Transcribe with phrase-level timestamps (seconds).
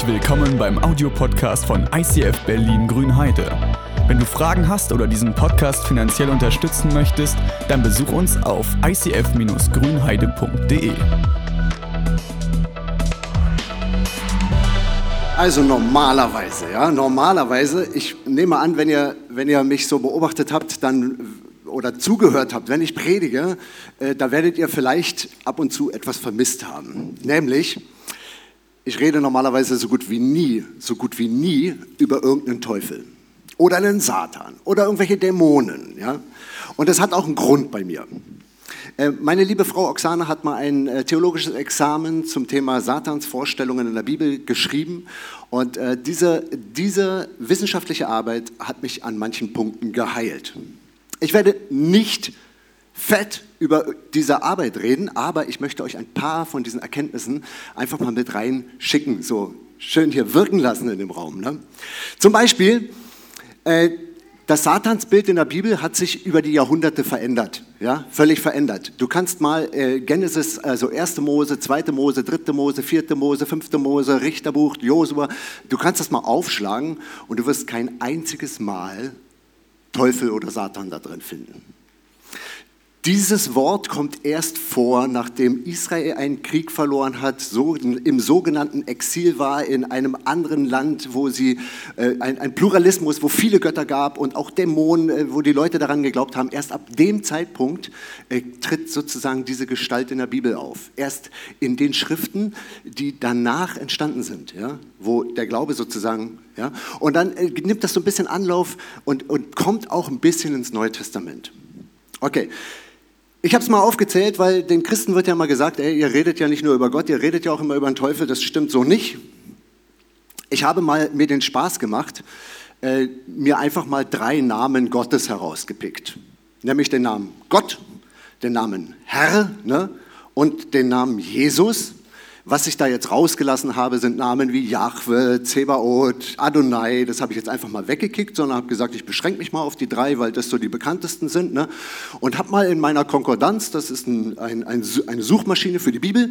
[0.00, 3.52] Herzlich willkommen beim Audiopodcast von ICF Berlin Grünheide.
[4.08, 7.36] Wenn du Fragen hast oder diesen Podcast finanziell unterstützen möchtest,
[7.68, 10.92] dann besuch uns auf icf-grünheide.de.
[15.36, 20.82] Also normalerweise, ja, normalerweise, ich nehme an, wenn ihr, wenn ihr mich so beobachtet habt,
[20.82, 23.58] dann oder zugehört habt, wenn ich predige,
[23.98, 27.16] äh, da werdet ihr vielleicht ab und zu etwas vermisst haben.
[27.22, 27.82] Nämlich,
[28.84, 33.04] ich rede normalerweise so gut wie nie, so gut wie nie über irgendeinen Teufel
[33.56, 35.96] oder einen Satan oder irgendwelche Dämonen.
[35.98, 36.20] Ja?
[36.76, 38.06] Und das hat auch einen Grund bei mir.
[38.96, 43.86] Äh, meine liebe Frau Oksana hat mal ein äh, theologisches Examen zum Thema Satans Vorstellungen
[43.86, 45.06] in der Bibel geschrieben.
[45.50, 50.54] Und äh, diese, diese wissenschaftliche Arbeit hat mich an manchen Punkten geheilt.
[51.20, 52.32] Ich werde nicht
[52.94, 57.44] fett über diese Arbeit reden, aber ich möchte euch ein paar von diesen Erkenntnissen
[57.76, 61.40] einfach mal mit reinschicken, so schön hier wirken lassen in dem Raum.
[61.40, 61.58] Ne?
[62.18, 62.90] Zum Beispiel,
[63.64, 63.90] äh,
[64.46, 68.94] das Satansbild in der Bibel hat sich über die Jahrhunderte verändert, ja, völlig verändert.
[68.96, 71.18] Du kannst mal äh, Genesis, also 1.
[71.18, 71.84] Mose, 2.
[71.92, 72.52] Mose, 3.
[72.52, 73.14] Mose, 4.
[73.14, 73.72] Mose, 5.
[73.74, 75.28] Mose, Richterbuch, Josua,
[75.68, 76.96] du kannst das mal aufschlagen
[77.28, 79.12] und du wirst kein einziges Mal
[79.92, 81.62] Teufel oder Satan da drin finden.
[83.06, 89.38] Dieses Wort kommt erst vor, nachdem Israel einen Krieg verloren hat, so im sogenannten Exil
[89.38, 91.58] war, in einem anderen Land, wo sie
[91.96, 95.78] äh, ein, ein, Pluralismus, wo viele Götter gab und auch Dämonen, äh, wo die Leute
[95.78, 96.50] daran geglaubt haben.
[96.50, 97.90] Erst ab dem Zeitpunkt
[98.28, 100.90] äh, tritt sozusagen diese Gestalt in der Bibel auf.
[100.96, 107.16] Erst in den Schriften, die danach entstanden sind, ja, wo der Glaube sozusagen, ja, und
[107.16, 110.74] dann äh, nimmt das so ein bisschen Anlauf und, und kommt auch ein bisschen ins
[110.74, 111.50] Neue Testament.
[112.20, 112.50] Okay.
[113.42, 116.38] Ich habe es mal aufgezählt, weil den Christen wird ja mal gesagt, ey, ihr redet
[116.40, 118.26] ja nicht nur über Gott, ihr redet ja auch immer über den Teufel.
[118.26, 119.16] Das stimmt so nicht.
[120.50, 122.22] Ich habe mal mir den Spaß gemacht,
[122.82, 126.18] äh, mir einfach mal drei Namen Gottes herausgepickt.
[126.62, 127.78] Nämlich den Namen Gott,
[128.42, 129.88] den Namen Herr ne,
[130.34, 131.94] und den Namen Jesus.
[132.46, 137.04] Was ich da jetzt rausgelassen habe, sind Namen wie Jahwe, Zebaoth, Adonai.
[137.04, 139.76] Das habe ich jetzt einfach mal weggekickt, sondern habe gesagt, ich beschränke mich mal auf
[139.76, 141.52] die drei, weil das so die bekanntesten sind.
[141.52, 141.68] Ne?
[142.20, 145.98] Und habe mal in meiner Konkordanz, das ist ein, ein, ein, eine Suchmaschine für die
[145.98, 146.30] Bibel,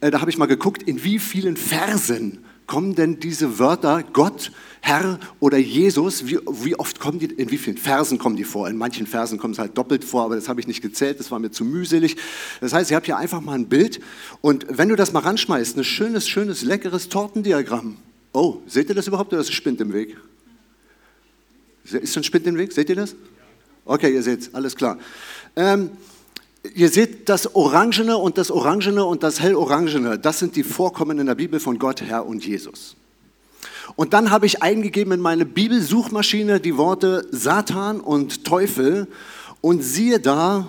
[0.00, 4.50] äh, da habe ich mal geguckt, in wie vielen Versen kommen denn diese Wörter Gott,
[4.80, 8.68] Herr oder Jesus, wie, wie, oft kommen die, in wie vielen Versen kommen die vor?
[8.68, 11.30] In manchen Versen kommen es halt doppelt vor, aber das habe ich nicht gezählt, das
[11.30, 12.16] war mir zu mühselig.
[12.60, 14.00] Das heißt, ihr habt hier einfach mal ein Bild
[14.40, 17.96] und wenn du das mal ranschmeißt, ein schönes, schönes, leckeres Tortendiagramm.
[18.32, 20.16] Oh, seht ihr das überhaupt oder ist ein Spind im Weg?
[21.84, 22.72] Ist ein Spind im Weg?
[22.72, 23.14] Seht ihr das?
[23.84, 24.98] Okay, ihr seht es, alles klar.
[25.56, 25.90] Ähm,
[26.72, 31.26] Ihr seht das Orangene und das Orangene und das Hellorangene, das sind die Vorkommen in
[31.26, 32.96] der Bibel von Gott, Herr und Jesus.
[33.96, 39.08] Und dann habe ich eingegeben in meine Bibelsuchmaschine die Worte Satan und Teufel
[39.60, 40.66] und siehe da,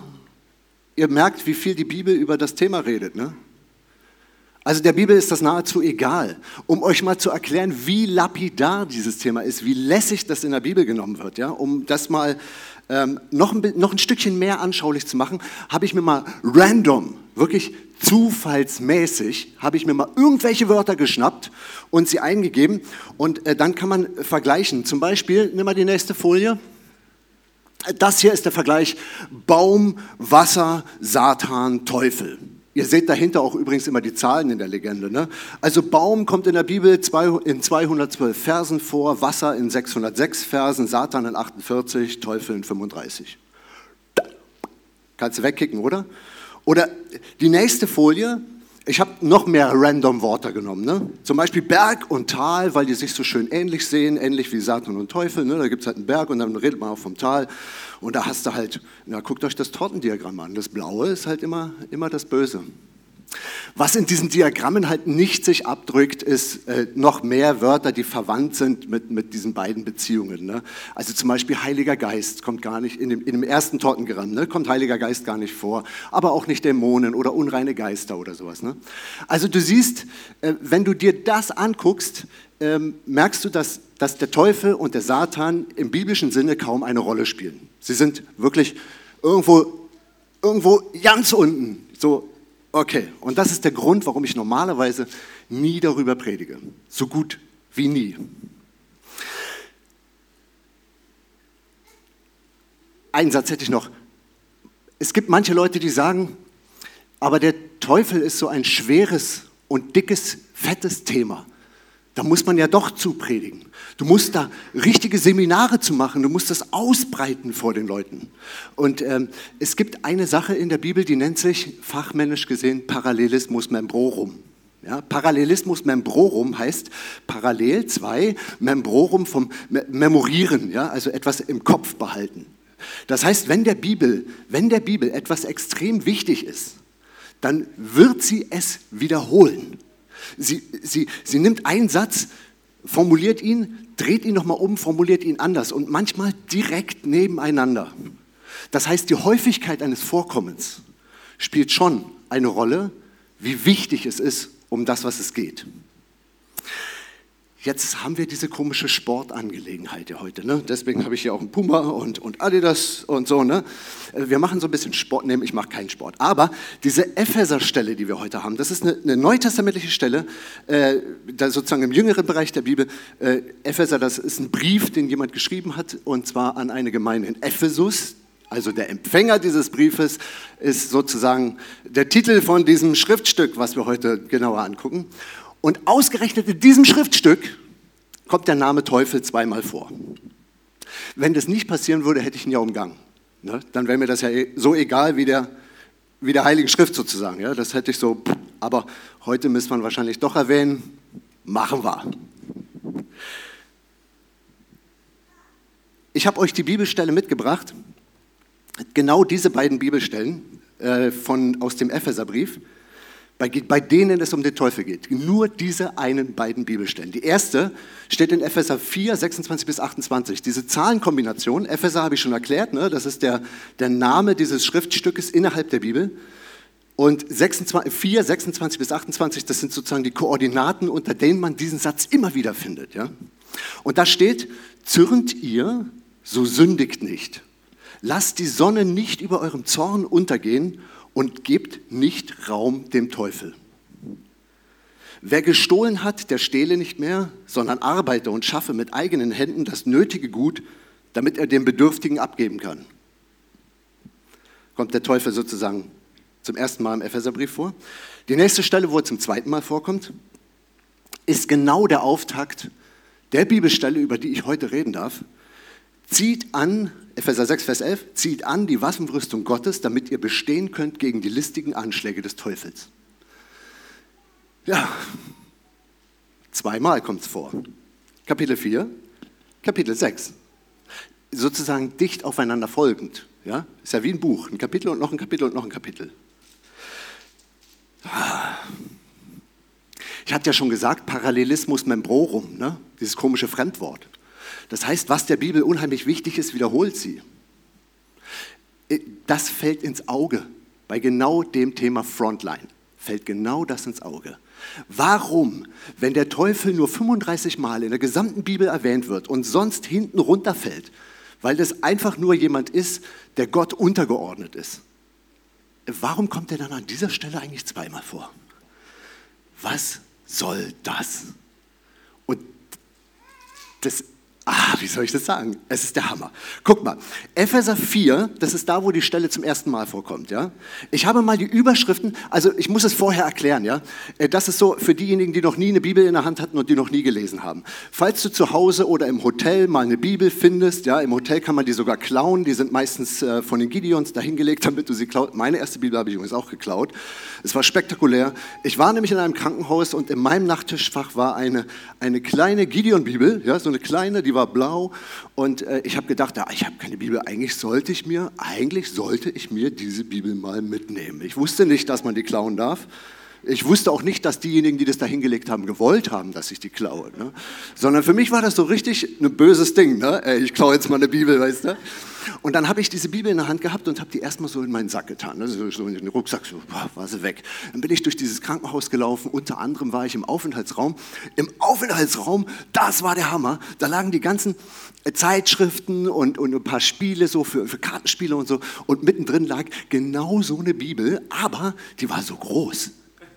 [0.97, 3.15] ihr merkt, wie viel die Bibel über das Thema redet.
[3.15, 3.33] Ne?
[4.65, 6.37] Also der Bibel ist das nahezu egal.
[6.65, 10.59] Um euch mal zu erklären, wie lapidar dieses Thema ist, wie lässig das in der
[10.59, 12.37] Bibel genommen wird, ja, um das mal
[12.89, 17.15] ähm, noch, ein, noch ein Stückchen mehr anschaulich zu machen, habe ich mir mal random,
[17.35, 21.51] wirklich zufallsmäßig, habe ich mir mal irgendwelche Wörter geschnappt
[21.89, 22.81] und sie eingegeben
[23.17, 24.85] und äh, dann kann man vergleichen.
[24.85, 26.59] Zum Beispiel, nimm mal die nächste Folie.
[27.97, 28.97] Das hier ist der Vergleich
[29.45, 32.39] Baum, Wasser, Satan, Teufel.
[32.77, 35.09] Ihr seht dahinter auch übrigens immer die Zahlen in der Legende.
[35.09, 35.29] Ne?
[35.61, 36.99] Also Baum kommt in der Bibel
[37.45, 43.37] in 212 Versen vor, Wasser in 606 Versen, Satan in 48, Teufel in 35.
[45.15, 46.03] Kannst du wegkicken, oder?
[46.65, 46.89] Oder
[47.39, 48.41] die nächste Folie,
[48.87, 50.85] ich habe noch mehr random Worte genommen.
[50.85, 51.09] Ne?
[51.23, 54.95] Zum Beispiel Berg und Tal, weil die sich so schön ähnlich sehen, ähnlich wie Satan
[54.97, 55.43] und Teufel.
[55.43, 55.57] Ne?
[55.57, 57.47] Da gibt es halt einen Berg und dann redet man auch vom Tal.
[57.99, 60.53] Und da hast du halt, na, guckt euch das Tortendiagramm an.
[60.53, 62.63] Das Blaue ist halt immer, immer das Böse.
[63.75, 68.55] Was in diesen Diagrammen halt nicht sich abdrückt, ist äh, noch mehr Wörter, die verwandt
[68.55, 70.45] sind mit, mit diesen beiden Beziehungen.
[70.45, 70.63] Ne?
[70.93, 74.47] Also zum Beispiel Heiliger Geist kommt gar nicht, in dem, in dem ersten Tortengramm ne,
[74.47, 78.63] kommt Heiliger Geist gar nicht vor, aber auch nicht Dämonen oder unreine Geister oder sowas.
[78.63, 78.77] Ne?
[79.27, 80.05] Also du siehst,
[80.41, 82.27] äh, wenn du dir das anguckst,
[82.61, 86.99] ähm, merkst du, dass, dass der Teufel und der Satan im biblischen Sinne kaum eine
[86.99, 87.67] Rolle spielen.
[87.81, 88.75] Sie sind wirklich
[89.21, 89.89] irgendwo,
[90.41, 92.29] irgendwo ganz unten, so
[92.75, 95.07] Okay, und das ist der Grund, warum ich normalerweise
[95.47, 96.59] nie darüber predige.
[96.89, 97.39] So gut
[97.73, 98.17] wie nie.
[103.13, 103.89] Einen Satz hätte ich noch.
[104.99, 106.35] Es gibt manche Leute, die sagen,
[107.21, 111.45] aber der Teufel ist so ein schweres und dickes, fettes Thema.
[112.15, 113.65] Da muss man ja doch zupredigen.
[113.97, 118.31] Du musst da richtige Seminare zu machen, du musst das ausbreiten vor den Leuten.
[118.75, 119.27] Und ähm,
[119.59, 124.39] es gibt eine Sache in der Bibel, die nennt sich fachmännisch gesehen Parallelismus membrorum.
[124.81, 126.89] Ja, Parallelismus membrorum heißt
[127.27, 132.45] parallel zwei, membrorum vom Memorieren, ja, also etwas im Kopf behalten.
[133.07, 136.75] Das heißt, wenn der Bibel, wenn der Bibel etwas extrem wichtig ist,
[137.41, 139.79] dann wird sie es wiederholen.
[140.37, 142.27] Sie, sie, sie nimmt einen Satz,
[142.83, 147.91] formuliert ihn, dreht ihn nochmal um, formuliert ihn anders und manchmal direkt nebeneinander.
[148.71, 150.81] Das heißt, die Häufigkeit eines Vorkommens
[151.37, 152.91] spielt schon eine Rolle,
[153.39, 155.65] wie wichtig es ist, um das, was es geht.
[157.65, 160.45] Jetzt haben wir diese komische Sportangelegenheit hier heute.
[160.45, 160.61] Ne?
[160.69, 163.43] Deswegen habe ich hier auch einen Puma und, und Adidas und so.
[163.43, 163.63] Ne?
[164.13, 165.25] Wir machen so ein bisschen Sport.
[165.25, 166.13] Nee, ich mache keinen Sport.
[166.19, 166.51] Aber
[166.83, 170.27] diese Epheser-Stelle, die wir heute haben, das ist eine, eine neutestamentliche Stelle,
[170.67, 170.97] äh,
[171.39, 172.85] sozusagen im jüngeren Bereich der Bibel.
[173.17, 177.29] Äh, Epheser, das ist ein Brief, den jemand geschrieben hat, und zwar an eine Gemeinde
[177.29, 178.13] in Ephesus.
[178.47, 180.19] Also der Empfänger dieses Briefes
[180.59, 185.07] ist sozusagen der Titel von diesem Schriftstück, was wir heute genauer angucken.
[185.65, 187.57] Und ausgerechnet in diesem Schriftstück
[188.27, 189.91] kommt der Name Teufel zweimal vor.
[191.15, 192.95] Wenn das nicht passieren würde, hätte ich ihn ja umgangen.
[193.41, 193.59] Ne?
[193.71, 195.49] Dann wäre mir das ja eh so egal wie der,
[196.21, 197.41] wie der Heiligen Schrift sozusagen.
[197.41, 197.55] Ja?
[197.55, 198.21] Das hätte ich so,
[198.59, 198.85] aber
[199.25, 200.83] heute müsste man wahrscheinlich doch erwähnen,
[201.45, 202.11] machen wir.
[206.13, 207.73] Ich habe euch die Bibelstelle mitgebracht,
[208.93, 210.43] genau diese beiden Bibelstellen
[210.77, 212.59] äh, von, aus dem Epheserbrief
[213.37, 215.11] bei, bei denen es um den Teufel geht.
[215.11, 217.11] Nur diese einen beiden Bibelstellen.
[217.11, 217.71] Die erste
[218.07, 220.41] steht in Epheser 4, 26 bis 28.
[220.41, 222.89] Diese Zahlenkombination, Epheser habe ich schon erklärt, ne?
[222.89, 223.41] das ist der,
[223.79, 226.11] der Name dieses Schriftstückes innerhalb der Bibel.
[226.95, 231.77] Und 26, 4, 26 bis 28, das sind sozusagen die Koordinaten, unter denen man diesen
[231.77, 232.95] Satz immer wieder findet.
[232.95, 233.09] Ja?
[233.83, 234.49] Und da steht,
[234.85, 235.85] zürnt ihr,
[236.23, 237.41] so sündigt nicht.
[238.01, 240.79] Lasst die Sonne nicht über eurem Zorn untergehen
[241.15, 243.55] und gebt nicht Raum dem Teufel.
[245.21, 249.87] Wer gestohlen hat, der stehle nicht mehr, sondern arbeite und schaffe mit eigenen Händen das
[249.87, 250.61] nötige Gut,
[251.13, 252.85] damit er dem Bedürftigen abgeben kann.
[254.75, 255.89] Kommt der Teufel sozusagen
[256.43, 257.73] zum ersten Mal im Epheserbrief vor.
[258.27, 260.11] Die nächste Stelle, wo er zum zweiten Mal vorkommt,
[261.25, 262.69] ist genau der Auftakt
[263.31, 265.23] der Bibelstelle, über die ich heute reden darf.
[266.09, 270.99] Zieht an, Epheser 6, Vers 11, zieht an die Waffenrüstung Gottes, damit ihr bestehen könnt
[270.99, 272.89] gegen die listigen Anschläge des Teufels.
[274.65, 274.91] Ja,
[276.51, 277.51] zweimal kommt es vor.
[278.25, 278.89] Kapitel 4,
[279.61, 280.33] Kapitel 6.
[281.31, 283.27] Sozusagen dicht aufeinander folgend.
[283.45, 283.65] Ja?
[283.83, 286.11] Ist ja wie ein Buch, ein Kapitel und noch ein Kapitel und noch ein Kapitel.
[290.25, 292.77] Ich hatte ja schon gesagt, Parallelismus membrorum, ne?
[292.99, 294.07] dieses komische Fremdwort.
[294.69, 297.21] Das heißt, was der Bibel unheimlich wichtig ist, wiederholt sie.
[298.89, 300.45] Äh, das fällt ins Auge
[300.87, 302.67] bei genau dem Thema Frontline.
[302.97, 304.37] Fällt genau das ins Auge.
[304.87, 309.85] Warum, wenn der Teufel nur 35 Mal in der gesamten Bibel erwähnt wird und sonst
[309.85, 310.91] hinten runterfällt,
[311.41, 313.03] weil das einfach nur jemand ist,
[313.37, 314.81] der Gott untergeordnet ist,
[315.85, 318.31] warum kommt er dann an dieser Stelle eigentlich zweimal vor?
[319.61, 321.25] Was soll das?
[322.25, 322.41] Und
[323.81, 324.03] das
[324.47, 325.57] Ah, wie soll ich das sagen?
[325.69, 326.29] Es ist der Hammer.
[326.63, 326.97] Guck mal,
[327.33, 330.29] Epheser 4, das ist da, wo die Stelle zum ersten Mal vorkommt.
[330.29, 330.51] Ja?
[330.91, 333.65] Ich habe mal die Überschriften, also ich muss es vorher erklären.
[333.65, 333.81] Ja?
[334.19, 336.59] Äh, das ist so für diejenigen, die noch nie eine Bibel in der Hand hatten
[336.59, 337.63] und die noch nie gelesen haben.
[337.91, 341.55] Falls du zu Hause oder im Hotel mal eine Bibel findest, ja, im Hotel kann
[341.55, 345.07] man die sogar klauen, die sind meistens äh, von den Gideons dahingelegt, damit du sie
[345.07, 345.33] klaut.
[345.33, 346.93] Meine erste Bibel habe ich übrigens auch geklaut.
[347.41, 348.31] Es war spektakulär.
[348.63, 351.65] Ich war nämlich in einem Krankenhaus und in meinem Nachttischfach war eine,
[351.99, 354.91] eine kleine Gideon-Bibel, ja, so eine kleine, die war blau
[355.33, 358.91] und äh, ich habe gedacht, ja, ich habe keine Bibel, eigentlich sollte ich mir, eigentlich
[358.91, 361.21] sollte ich mir diese Bibel mal mitnehmen.
[361.21, 362.87] Ich wusste nicht, dass man die klauen darf.
[363.43, 366.59] Ich wusste auch nicht, dass diejenigen, die das da hingelegt haben, gewollt haben, dass ich
[366.59, 367.11] die klaue.
[367.17, 367.31] Ne?
[367.75, 369.99] Sondern für mich war das so richtig ein böses Ding.
[369.99, 370.23] Ne?
[370.23, 371.77] Ey, ich klaue jetzt mal eine Bibel, weißt du?
[372.41, 374.61] Und dann habe ich diese Bibel in der Hand gehabt und habe die erstmal so
[374.61, 375.47] in meinen Sack getan, ne?
[375.47, 377.43] so, in den Rucksack, so boah, war sie weg.
[377.71, 380.95] Dann bin ich durch dieses Krankenhaus gelaufen, unter anderem war ich im Aufenthaltsraum.
[381.35, 384.55] Im Aufenthaltsraum, das war der Hammer, da lagen die ganzen
[385.03, 389.45] äh, Zeitschriften und, und ein paar Spiele so für, für Kartenspiele und so und mittendrin
[389.45, 392.91] lag genau so eine Bibel, aber die war so groß.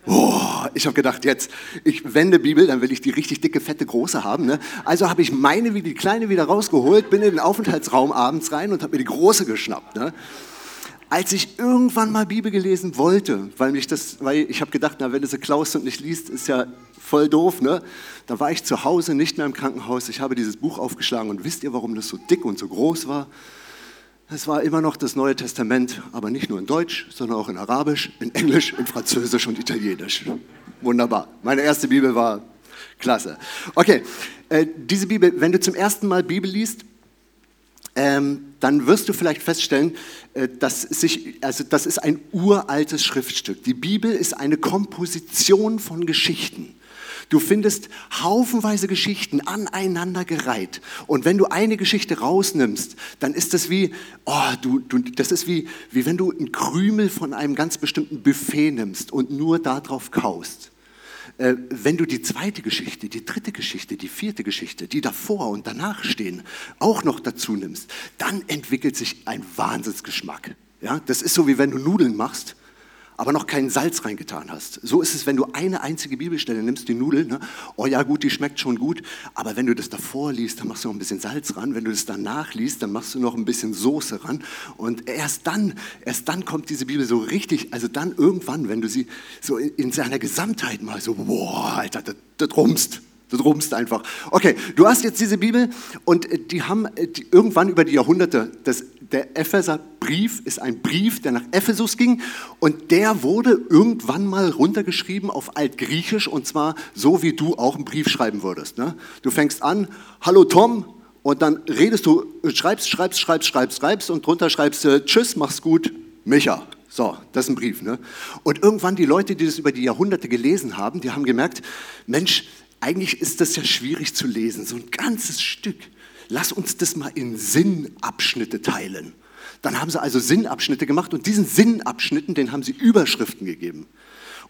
[0.09, 1.51] Oh, ich habe gedacht, jetzt,
[1.85, 4.47] ich wende Bibel, dann will ich die richtig dicke, fette, große haben.
[4.47, 4.59] Ne?
[4.85, 8.73] Also habe ich meine wie die kleine wieder rausgeholt, bin in den Aufenthaltsraum abends rein
[8.73, 9.97] und habe mir die große geschnappt.
[9.97, 10.15] Ne?
[11.11, 15.11] als ich irgendwann mal Bibel gelesen wollte, weil mich das, weil ich habe gedacht, na,
[15.13, 16.67] wenn du sie klaust und nicht liest, ist ja
[17.01, 17.83] voll doof, ne?
[18.27, 20.11] Da war ich zu Hause, nicht mehr im Krankenhaus.
[20.11, 23.09] Ich habe dieses Buch aufgeschlagen und wisst ihr, warum das so dick und so groß
[23.09, 23.27] war?
[24.31, 27.57] Es war immer noch das Neue Testament, aber nicht nur in Deutsch, sondern auch in
[27.57, 30.27] Arabisch, in Englisch, in Französisch und Italienisch.
[30.83, 31.29] Wunderbar.
[31.43, 32.43] Meine erste Bibel war
[32.99, 33.39] klasse.
[33.75, 34.03] Okay,
[34.51, 36.85] äh, diese Bibel, wenn du zum ersten Mal Bibel liest,
[37.97, 39.97] ähm, dann wirst du vielleicht feststellen,
[40.35, 43.65] äh, dass sich, also das ist ein uraltes Schriftstück.
[43.65, 46.75] Die Bibel ist eine Komposition von Geschichten.
[47.29, 47.91] Du findest
[48.23, 50.81] haufenweise Geschichten aneinandergereiht.
[51.07, 53.93] Und wenn du eine Geschichte rausnimmst, dann ist das wie,
[54.25, 58.23] oh, du, du, das ist wie, wie wenn du einen Krümel von einem ganz bestimmten
[58.23, 60.71] Buffet nimmst und nur darauf kaust.
[61.37, 65.67] Äh, wenn du die zweite Geschichte, die dritte Geschichte, die vierte Geschichte, die davor und
[65.67, 66.43] danach stehen,
[66.79, 70.57] auch noch dazu nimmst, dann entwickelt sich ein Wahnsinnsgeschmack.
[70.81, 72.57] Ja, das ist so wie wenn du Nudeln machst
[73.19, 74.81] aber noch keinen Salz reingetan hast.
[74.83, 77.41] So ist es, wenn du eine einzige Bibelstelle nimmst, die Nudeln, ne?
[77.77, 79.03] oh ja gut, die schmeckt schon gut,
[79.35, 81.85] aber wenn du das davor liest, dann machst du noch ein bisschen Salz ran, wenn
[81.85, 84.45] du das danach liest, dann machst du noch ein bisschen Soße ran
[84.77, 88.89] und erst dann, erst dann kommt diese Bibel so richtig, also dann irgendwann, wenn du
[88.89, 89.09] sie
[89.41, 94.03] so in, in seiner Gesamtheit mal so, boah, Alter, das, das rumst, Du rumst einfach.
[94.31, 95.69] Okay, du hast jetzt diese Bibel
[96.07, 100.81] und äh, die haben äh, die irgendwann über die Jahrhunderte, das, der Epheserbrief ist ein
[100.81, 102.21] Brief, der nach Ephesus ging
[102.59, 107.85] und der wurde irgendwann mal runtergeschrieben auf Altgriechisch und zwar so, wie du auch einen
[107.85, 108.79] Brief schreiben würdest.
[108.79, 108.95] Ne?
[109.23, 109.89] Du fängst an,
[110.21, 110.85] hallo Tom,
[111.23, 115.61] und dann redest du, schreibst, schreibst, schreibst, schreibst, schreibst und drunter schreibst du, tschüss, mach's
[115.61, 115.93] gut,
[116.25, 116.67] Micha.
[116.89, 117.83] So, das ist ein Brief.
[117.83, 117.99] Ne?
[118.45, 121.61] Und irgendwann die Leute, die das über die Jahrhunderte gelesen haben, die haben gemerkt,
[122.07, 122.49] Mensch,
[122.81, 125.77] eigentlich ist das ja schwierig zu lesen, so ein ganzes Stück.
[126.29, 129.15] Lass uns das mal in Sinnabschnitte teilen.
[129.63, 133.87] Dann haben sie also Sinnabschnitte gemacht und diesen Sinnabschnitten, den haben sie Überschriften gegeben.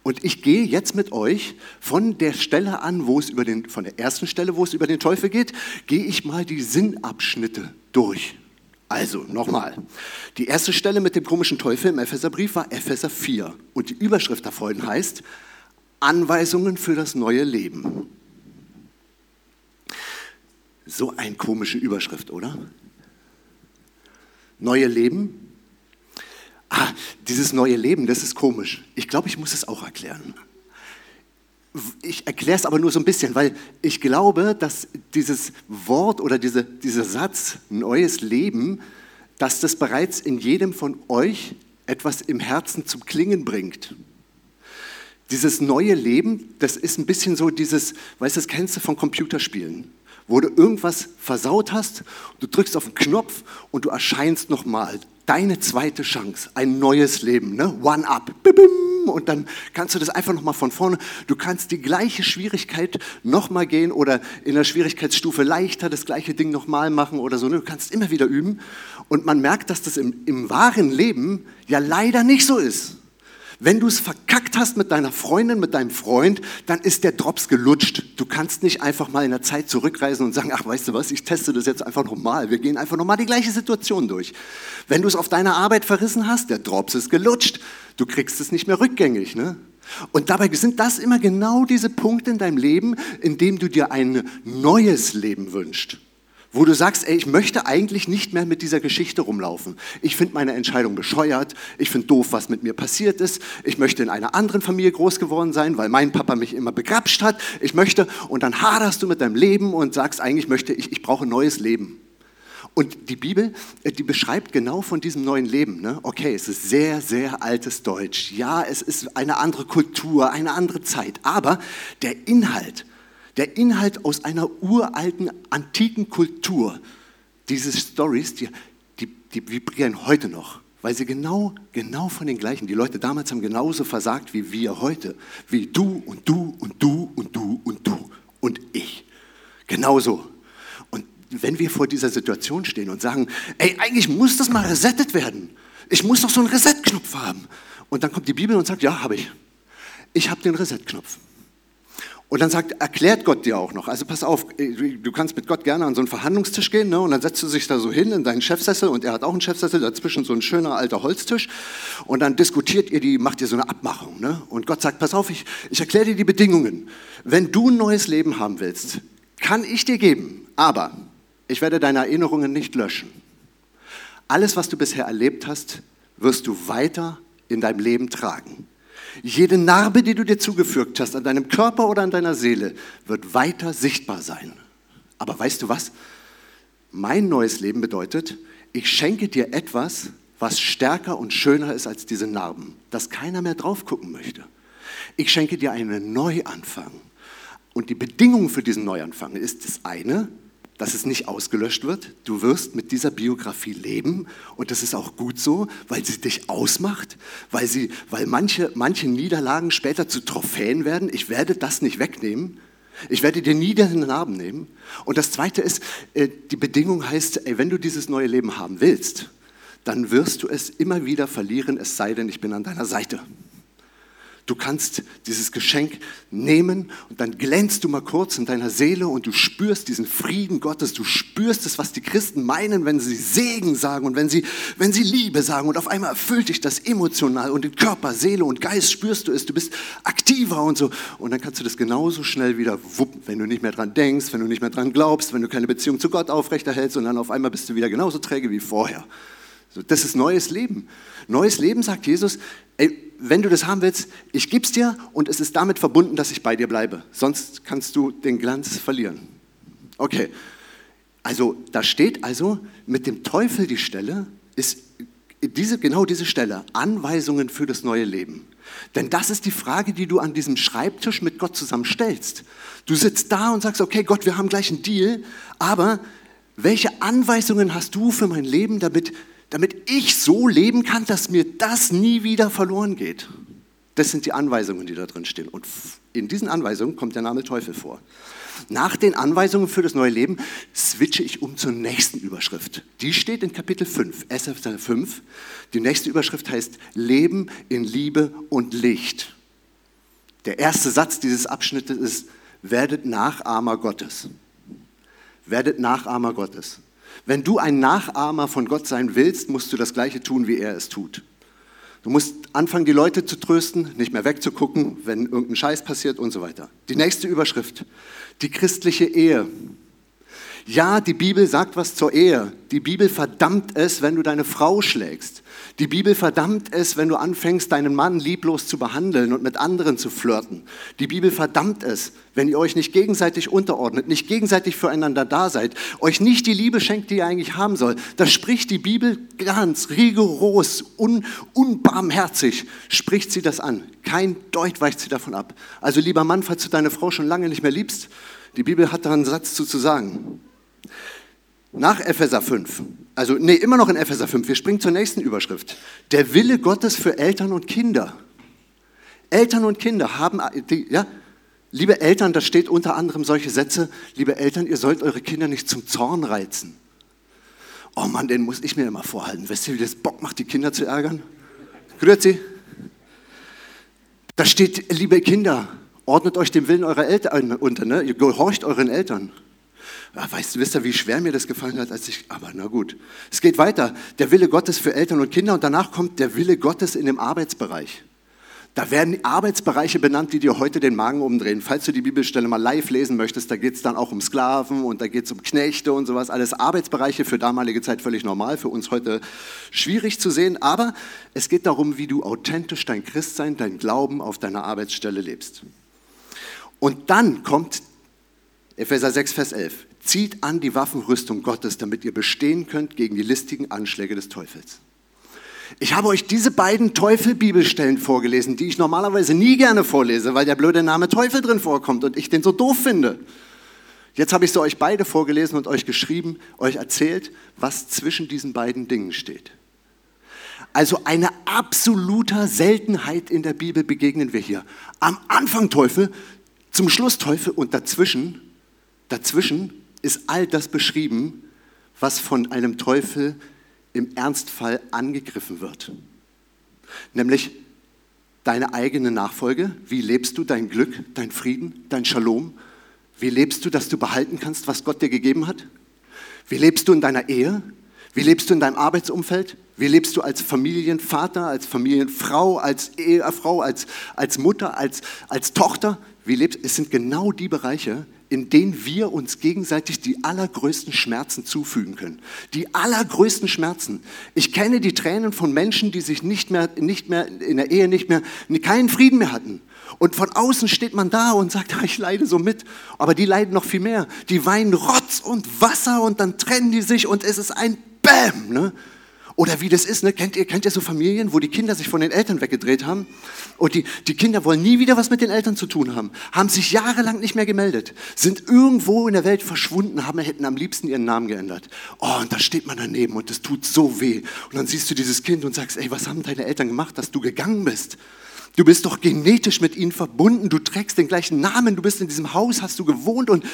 [0.03, 3.85] Und ich gehe jetzt mit euch von der Stelle an, wo es über den, von
[3.85, 5.53] der ersten Stelle, wo es über den Teufel geht,
[5.87, 8.37] gehe ich mal die Sinnabschnitte durch.
[8.89, 9.77] Also nochmal.
[10.39, 13.55] Die erste Stelle mit dem komischen Teufel im Epheserbrief war Epheser 4.
[13.75, 15.23] Und die Überschrift davon heißt
[16.01, 18.07] Anweisungen für das neue Leben.
[20.90, 22.57] So eine komische Überschrift, oder?
[24.59, 25.52] Neue Leben?
[26.71, 26.88] Ah,
[27.28, 28.83] dieses neue Leben, das ist komisch.
[28.95, 30.33] Ich glaube, ich muss es auch erklären.
[32.00, 36.38] Ich erkläre es aber nur so ein bisschen, weil ich glaube, dass dieses Wort oder
[36.38, 38.80] diese, dieser Satz, neues Leben,
[39.37, 41.54] dass das bereits in jedem von euch
[41.85, 43.95] etwas im Herzen zum Klingen bringt.
[45.30, 48.97] Dieses neue Leben, das ist ein bisschen so dieses, weißt du, das kennst du von
[48.97, 49.92] Computerspielen
[50.29, 52.05] wo du irgendwas versaut hast,
[52.39, 55.01] du drückst auf den Knopf und du erscheinst nochmal.
[55.27, 57.79] Deine zweite Chance, ein neues Leben, ne?
[57.83, 58.33] One up.
[59.05, 60.99] Und dann kannst du das einfach nochmal von vorne.
[61.27, 66.51] Du kannst die gleiche Schwierigkeit nochmal gehen oder in der Schwierigkeitsstufe leichter das gleiche Ding
[66.51, 67.49] nochmal machen oder so.
[67.49, 67.57] Ne?
[67.57, 68.61] Du kannst immer wieder üben.
[69.09, 72.98] Und man merkt, dass das im, im wahren Leben ja leider nicht so ist.
[73.61, 77.49] Wenn du es verkackt hast mit deiner Freundin, mit deinem Freund, dann ist der Drops
[77.49, 78.05] gelutscht.
[78.17, 81.11] Du kannst nicht einfach mal in der Zeit zurückreisen und sagen, ach weißt du was,
[81.11, 82.50] ich teste das jetzt einfach nochmal.
[82.50, 84.33] Wir gehen einfach nochmal die gleiche Situation durch.
[84.87, 87.59] Wenn du es auf deiner Arbeit verrissen hast, der Drops ist gelutscht.
[87.97, 89.35] Du kriegst es nicht mehr rückgängig.
[89.35, 89.57] Ne?
[90.12, 93.91] Und dabei sind das immer genau diese Punkte in deinem Leben, in dem du dir
[93.91, 95.99] ein neues Leben wünschst
[96.52, 99.76] wo du sagst, ey, ich möchte eigentlich nicht mehr mit dieser Geschichte rumlaufen.
[100.00, 104.02] Ich finde meine Entscheidung bescheuert, ich finde doof, was mit mir passiert ist, ich möchte
[104.02, 107.75] in einer anderen Familie groß geworden sein, weil mein Papa mich immer begrapscht hat, ich
[107.75, 111.26] möchte, und dann haderst du mit deinem Leben und sagst, eigentlich möchte ich, ich brauche
[111.26, 112.00] ein neues Leben.
[112.75, 113.52] Und die Bibel,
[113.83, 115.81] äh, die beschreibt genau von diesem neuen Leben.
[115.81, 115.99] Ne?
[116.05, 118.31] Okay, es ist sehr, sehr altes Deutsch.
[118.31, 121.19] Ja, es ist eine andere Kultur, eine andere Zeit.
[121.25, 121.59] Aber
[122.02, 122.87] der Inhalt
[123.38, 126.80] der Inhalt aus einer uralten, antiken Kultur.
[127.49, 128.49] Diese Stories, die,
[128.99, 133.30] die, die vibrieren heute noch, weil sie genau, genau von den gleichen, die Leute damals
[133.30, 135.14] haben genauso versagt wie wir heute,
[135.49, 139.04] wie du und du und du und du und du und ich.
[139.68, 140.28] Genauso.
[140.90, 143.28] Und wenn wir vor dieser Situation stehen und sagen,
[143.59, 145.50] ey, eigentlich muss das mal resettet werden.
[145.90, 147.47] Ich muss doch so einen Reset-Knopf haben.
[147.88, 149.30] Und dann kommt die Bibel und sagt, ja, habe ich.
[150.12, 151.18] Ich habe den Reset-Knopf.
[152.31, 153.89] Und dann sagt, erklärt Gott dir auch noch.
[153.89, 157.01] Also pass auf, du kannst mit Gott gerne an so einen Verhandlungstisch gehen ne?
[157.01, 159.33] und dann setzt du dich da so hin in deinen Chefsessel und er hat auch
[159.33, 161.49] einen Chefsessel, dazwischen so ein schöner alter Holztisch
[162.05, 164.21] und dann diskutiert ihr die, macht ihr so eine Abmachung.
[164.21, 164.43] Ne?
[164.51, 166.91] Und Gott sagt, pass auf, ich, ich erkläre dir die Bedingungen.
[167.25, 169.01] Wenn du ein neues Leben haben willst,
[169.41, 170.91] kann ich dir geben, aber
[171.47, 173.09] ich werde deine Erinnerungen nicht löschen.
[174.27, 175.81] Alles, was du bisher erlebt hast,
[176.19, 177.19] wirst du weiter
[177.49, 178.67] in deinem Leben tragen.
[179.23, 182.75] Jede Narbe, die du dir zugefügt hast, an deinem Körper oder an deiner Seele,
[183.07, 184.53] wird weiter sichtbar sein.
[185.19, 185.93] Aber weißt du was?
[186.91, 188.39] Mein neues Leben bedeutet,
[188.73, 193.55] ich schenke dir etwas, was stärker und schöner ist als diese Narben, dass keiner mehr
[193.55, 194.45] drauf gucken möchte.
[195.17, 196.93] Ich schenke dir einen Neuanfang.
[197.75, 200.29] Und die Bedingung für diesen Neuanfang ist das eine,
[200.79, 202.15] dass es nicht ausgelöscht wird.
[202.25, 206.49] Du wirst mit dieser Biografie leben und das ist auch gut so, weil sie dich
[206.49, 207.19] ausmacht,
[207.51, 211.11] weil, sie, weil manche, manche Niederlagen später zu Trophäen werden.
[211.13, 212.59] Ich werde das nicht wegnehmen.
[213.09, 214.67] Ich werde dir nie den Narben nehmen.
[215.05, 215.83] Und das Zweite ist,
[216.15, 219.31] äh, die Bedingung heißt, wenn du dieses neue Leben haben willst,
[219.85, 223.21] dann wirst du es immer wieder verlieren, es sei denn, ich bin an deiner Seite.
[224.49, 225.99] Du kannst dieses Geschenk
[226.31, 230.59] nehmen und dann glänzt du mal kurz in deiner Seele und du spürst diesen Frieden
[230.61, 230.95] Gottes.
[230.95, 234.47] Du spürst es, was die Christen meinen, wenn sie Segen sagen und wenn sie,
[234.78, 235.69] wenn sie Liebe sagen.
[235.69, 239.33] Und auf einmal erfüllt dich das emotional und in Körper, Seele und Geist spürst du
[239.33, 239.45] es.
[239.45, 239.71] Du bist
[240.02, 240.88] aktiver und so.
[241.19, 244.33] Und dann kannst du das genauso schnell wieder wuppen, wenn du nicht mehr dran denkst,
[244.33, 247.19] wenn du nicht mehr dran glaubst, wenn du keine Beziehung zu Gott aufrechterhältst und dann
[247.19, 249.05] auf einmal bist du wieder genauso träge wie vorher.
[249.88, 250.88] Das ist neues Leben.
[251.26, 252.38] Neues Leben, sagt Jesus,
[252.78, 256.17] ey, wenn du das haben willst, ich gebe es dir und es ist damit verbunden,
[256.17, 257.03] dass ich bei dir bleibe.
[257.11, 259.21] Sonst kannst du den Glanz verlieren.
[259.99, 260.31] Okay,
[261.25, 264.79] also da steht also mit dem Teufel die Stelle, ist
[265.43, 268.47] diese, genau diese Stelle, Anweisungen für das neue Leben.
[268.95, 272.45] Denn das ist die Frage, die du an diesem Schreibtisch mit Gott zusammen stellst.
[272.87, 275.23] Du sitzt da und sagst, okay Gott, wir haben gleich einen Deal,
[275.59, 276.01] aber
[276.57, 279.13] welche Anweisungen hast du für mein Leben, damit
[279.50, 283.28] damit ich so leben kann, dass mir das nie wieder verloren geht.
[283.95, 285.49] Das sind die Anweisungen, die da drin stehen.
[285.49, 285.67] Und
[286.12, 288.00] in diesen Anweisungen kommt der Name Teufel vor.
[288.69, 290.37] Nach den Anweisungen für das neue Leben
[290.75, 292.85] switche ich um zur nächsten Überschrift.
[293.00, 295.23] Die steht in Kapitel 5, SF 5.
[295.75, 299.35] Die nächste Überschrift heißt Leben in Liebe und Licht.
[300.45, 302.29] Der erste Satz dieses Abschnittes ist,
[302.62, 304.29] werdet Nachahmer Gottes.
[305.46, 306.81] Werdet Nachahmer Gottes.
[307.29, 310.75] Wenn du ein Nachahmer von Gott sein willst, musst du das Gleiche tun, wie er
[310.75, 311.23] es tut.
[312.03, 316.31] Du musst anfangen, die Leute zu trösten, nicht mehr wegzugucken, wenn irgendein Scheiß passiert und
[316.31, 316.71] so weiter.
[316.88, 317.85] Die nächste Überschrift,
[318.41, 319.47] die christliche Ehe.
[320.64, 322.51] Ja, die Bibel sagt was zur Ehe.
[322.71, 325.43] Die Bibel verdammt es, wenn du deine Frau schlägst.
[325.79, 329.97] Die Bibel verdammt es, wenn du anfängst, deinen Mann lieblos zu behandeln und mit anderen
[329.97, 330.64] zu flirten.
[330.99, 335.77] Die Bibel verdammt es, wenn ihr euch nicht gegenseitig unterordnet, nicht gegenseitig füreinander da seid,
[336.01, 337.95] euch nicht die Liebe schenkt, die ihr eigentlich haben soll.
[338.17, 343.85] Da spricht die Bibel ganz rigoros, un, unbarmherzig, spricht sie das an.
[344.03, 345.55] Kein Deut weicht sie davon ab.
[345.81, 348.09] Also lieber Mann, falls du deine Frau schon lange nicht mehr liebst,
[348.57, 350.41] die Bibel hat da einen Satz zu, zu sagen.
[351.72, 352.83] Nach Epheser 5,
[353.14, 355.76] also nee, immer noch in Epheser 5, wir springen zur nächsten Überschrift.
[356.12, 358.16] Der Wille Gottes für Eltern und Kinder.
[359.28, 360.40] Eltern und Kinder haben,
[360.88, 361.07] ja,
[361.70, 365.68] liebe Eltern, da steht unter anderem solche Sätze, liebe Eltern, ihr sollt eure Kinder nicht
[365.68, 366.74] zum Zorn reizen.
[367.94, 369.48] Oh Mann, den muss ich mir immer vorhalten.
[369.48, 371.22] Wisst ihr, wie das Bock macht, die Kinder zu ärgern?
[372.00, 372.38] Grüezi.
[374.37, 375.68] Da steht, liebe Kinder,
[376.07, 378.02] ordnet euch dem Willen eurer Eltern unter, ne?
[378.02, 379.33] ihr gehorcht euren Eltern.
[380.18, 382.66] Ja, weißt du, wisst ihr, wie schwer mir das gefallen hat, als ich, aber na
[382.66, 382.96] gut.
[383.31, 383.94] Es geht weiter.
[384.18, 387.20] Der Wille Gottes für Eltern und Kinder und danach kommt der Wille Gottes in dem
[387.20, 388.02] Arbeitsbereich.
[388.74, 391.62] Da werden Arbeitsbereiche benannt, die dir heute den Magen umdrehen.
[391.62, 394.83] Falls du die Bibelstelle mal live lesen möchtest, da geht es dann auch um Sklaven
[394.83, 396.31] und da geht es um Knechte und sowas.
[396.31, 399.20] Alles Arbeitsbereiche für damalige Zeit völlig normal, für uns heute
[399.70, 400.61] schwierig zu sehen.
[400.61, 400.94] Aber
[401.33, 405.62] es geht darum, wie du authentisch dein Christsein, dein Glauben auf deiner Arbeitsstelle lebst.
[406.81, 407.83] Und dann kommt
[408.76, 409.88] Epheser 6, Vers 11.
[410.09, 414.79] Zieht an die Waffenrüstung Gottes, damit ihr bestehen könnt gegen die listigen Anschläge des Teufels.
[415.81, 420.55] Ich habe euch diese beiden Teufel-Bibelstellen vorgelesen, die ich normalerweise nie gerne vorlese, weil der
[420.55, 423.18] blöde Name Teufel drin vorkommt und ich den so doof finde.
[424.14, 428.55] Jetzt habe ich sie euch beide vorgelesen und euch geschrieben, euch erzählt, was zwischen diesen
[428.55, 429.51] beiden Dingen steht.
[430.73, 434.64] Also eine absoluter Seltenheit in der Bibel begegnen wir hier.
[435.01, 436.11] Am Anfang Teufel,
[436.71, 438.40] zum Schluss Teufel und dazwischen,
[439.11, 441.45] dazwischen ist all das beschrieben,
[442.01, 443.37] was von einem Teufel
[443.93, 445.93] im Ernstfall angegriffen wird.
[447.15, 447.51] Nämlich
[448.45, 449.73] deine eigene Nachfolge.
[449.87, 452.55] Wie lebst du dein Glück, dein Frieden, dein Shalom?
[453.19, 455.67] Wie lebst du, dass du behalten kannst, was Gott dir gegeben hat?
[456.49, 457.63] Wie lebst du in deiner Ehe?
[458.15, 459.57] Wie lebst du in deinem Arbeitsumfeld?
[459.77, 465.99] Wie lebst du als Familienvater, als Familienfrau, als Ehefrau, als, als Mutter, als, als Tochter?
[466.25, 471.47] Wie lebst, es sind genau die Bereiche, in denen wir uns gegenseitig die allergrößten Schmerzen
[471.47, 472.21] zufügen können.
[472.55, 474.01] Die allergrößten Schmerzen.
[474.35, 477.88] Ich kenne die Tränen von Menschen, die sich nicht mehr, nicht mehr in der Ehe
[477.88, 478.23] nicht mehr,
[478.62, 479.61] keinen Frieden mehr hatten.
[479.99, 482.64] Und von außen steht man da und sagt, ich leide so mit.
[482.99, 484.07] Aber die leiden noch viel mehr.
[484.29, 488.51] Die weinen Rotz und Wasser und dann trennen die sich und es ist ein Bäm.
[488.51, 488.73] Ne?
[489.38, 490.12] Oder wie das ist, ne?
[490.12, 493.07] kennt, ihr, kennt ihr so Familien, wo die Kinder sich von den Eltern weggedreht haben
[493.57, 496.48] und die, die Kinder wollen nie wieder was mit den Eltern zu tun haben, haben
[496.48, 500.88] sich jahrelang nicht mehr gemeldet, sind irgendwo in der Welt verschwunden, haben, hätten am liebsten
[500.88, 501.68] ihren Namen geändert.
[502.01, 504.22] Oh, und da steht man daneben und das tut so weh.
[504.46, 507.12] Und dann siehst du dieses Kind und sagst, ey, was haben deine Eltern gemacht, dass
[507.12, 507.96] du gegangen bist?
[508.57, 512.09] Du bist doch genetisch mit ihnen verbunden, du trägst den gleichen Namen, du bist in
[512.09, 513.44] diesem Haus, hast du gewohnt und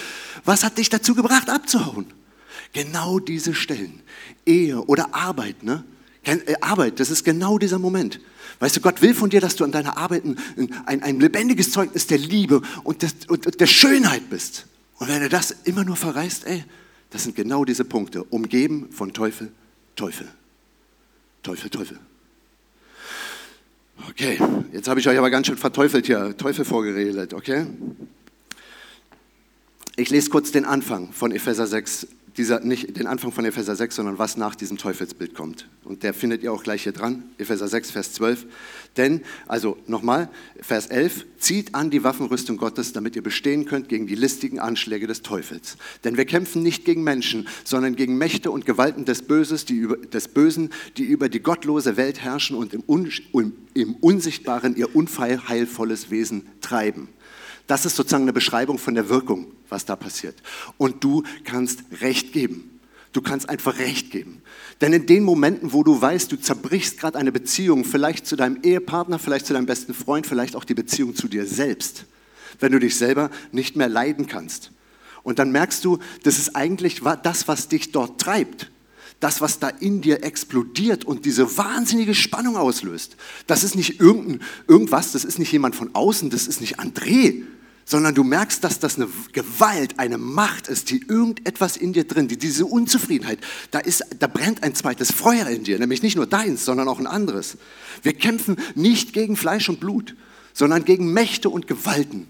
[0.47, 2.07] was hat dich dazu gebracht, abzuhauen?
[2.75, 4.03] Genau diese Stellen.
[4.45, 5.85] Ehe oder Arbeit, ne?
[6.25, 8.21] Äh, Arbeit, das ist genau dieser Moment.
[8.59, 10.39] Weißt du, Gott will von dir, dass du an deiner Arbeit ein,
[10.87, 14.67] ein, ein lebendiges Zeugnis der Liebe und, des, und der Schönheit bist.
[14.99, 16.65] Und wenn du das immer nur verreist, ey,
[17.11, 19.53] das sind genau diese Punkte, umgeben von Teufel,
[19.97, 20.29] Teufel,
[21.43, 21.99] Teufel, Teufel.
[24.09, 24.39] Okay,
[24.73, 27.67] jetzt habe ich euch aber ganz schön verteufelt hier, Teufel vorgeredet, okay?
[29.97, 33.97] Ich lese kurz den Anfang von Epheser 6, dieser, nicht den Anfang von Epheser 6,
[33.97, 35.69] sondern was nach diesem Teufelsbild kommt.
[35.85, 38.47] Und der findet ihr auch gleich hier dran, Epheser 6, Vers 12.
[38.97, 40.29] Denn, also nochmal,
[40.61, 45.07] Vers 11, zieht an die Waffenrüstung Gottes, damit ihr bestehen könnt gegen die listigen Anschläge
[45.07, 45.77] des Teufels.
[46.03, 49.97] Denn wir kämpfen nicht gegen Menschen, sondern gegen Mächte und Gewalten des, Böses, die über,
[49.97, 53.11] des Bösen, die über die gottlose Welt herrschen und im, Un,
[53.75, 57.09] im Unsichtbaren ihr unheilvolles Wesen treiben.
[57.67, 60.37] Das ist sozusagen eine Beschreibung von der Wirkung, was da passiert.
[60.77, 62.75] Und du kannst Recht geben.
[63.15, 64.43] Du kannst einfach Recht geben.
[64.81, 68.59] Denn in den Momenten, wo du weißt, du zerbrichst gerade eine Beziehung, vielleicht zu deinem
[68.63, 72.07] Ehepartner, vielleicht zu deinem besten Freund, vielleicht auch die Beziehung zu dir selbst,
[72.59, 74.73] wenn du dich selber nicht mehr leiden kannst.
[75.23, 78.71] Und dann merkst du, das ist eigentlich das, was dich dort treibt.
[79.21, 83.17] Das, was da in dir explodiert und diese wahnsinnige Spannung auslöst.
[83.47, 87.45] Das ist nicht irgendwas, das ist nicht jemand von außen, das ist nicht André,
[87.85, 92.29] sondern du merkst, dass das eine Gewalt, eine Macht ist, die irgendetwas in dir drin,
[92.29, 93.39] die diese Unzufriedenheit,
[93.71, 96.99] da, ist, da brennt ein zweites Feuer in dir, nämlich nicht nur deins, sondern auch
[96.99, 97.57] ein anderes.
[98.03, 100.17] Wir kämpfen nicht gegen Fleisch und Blut,
[100.53, 102.27] sondern gegen Mächte und Gewalten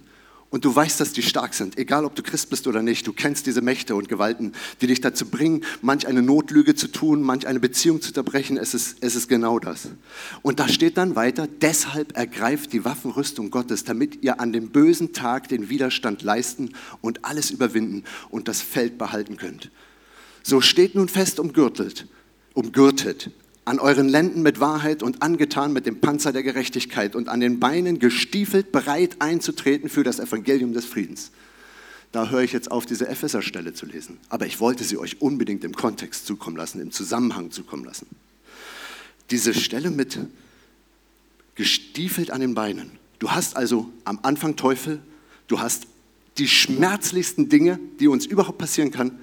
[0.55, 3.09] und du weißt, dass die stark sind, egal ob du Christ bist oder nicht.
[3.09, 7.23] Du kennst diese Mächte und Gewalten, die dich dazu bringen, manch eine Notlüge zu tun,
[7.23, 8.57] manch eine Beziehung zu unterbrechen.
[8.57, 9.89] Es ist, es ist genau das.
[10.43, 15.13] Und da steht dann weiter, deshalb ergreift die Waffenrüstung Gottes, damit ihr an dem bösen
[15.13, 19.73] Tag den Widerstand leisten und alles überwinden und das Feld behalten könnt.
[20.45, 22.07] So steht nun fest umgürtet,
[22.53, 23.33] umgürtet
[23.65, 27.61] an euren Lenden mit Wahrheit und angetan mit dem Panzer der Gerechtigkeit und an den
[27.61, 31.31] Beinen gestiefelt, bereit einzutreten für das Evangelium des Friedens.
[32.13, 34.19] Da höre ich jetzt auf, diese Epheser-Stelle zu lesen.
[34.29, 38.07] Aber ich wollte sie euch unbedingt im Kontext zukommen lassen, im Zusammenhang zukommen lassen.
[39.31, 40.19] Diese Stelle mit
[41.55, 42.93] gestiefelt an den Beinen.
[43.19, 45.01] Du hast also am Anfang Teufel,
[45.49, 45.87] du hast
[46.39, 49.19] die schmerzlichsten Dinge, die uns überhaupt passieren kann,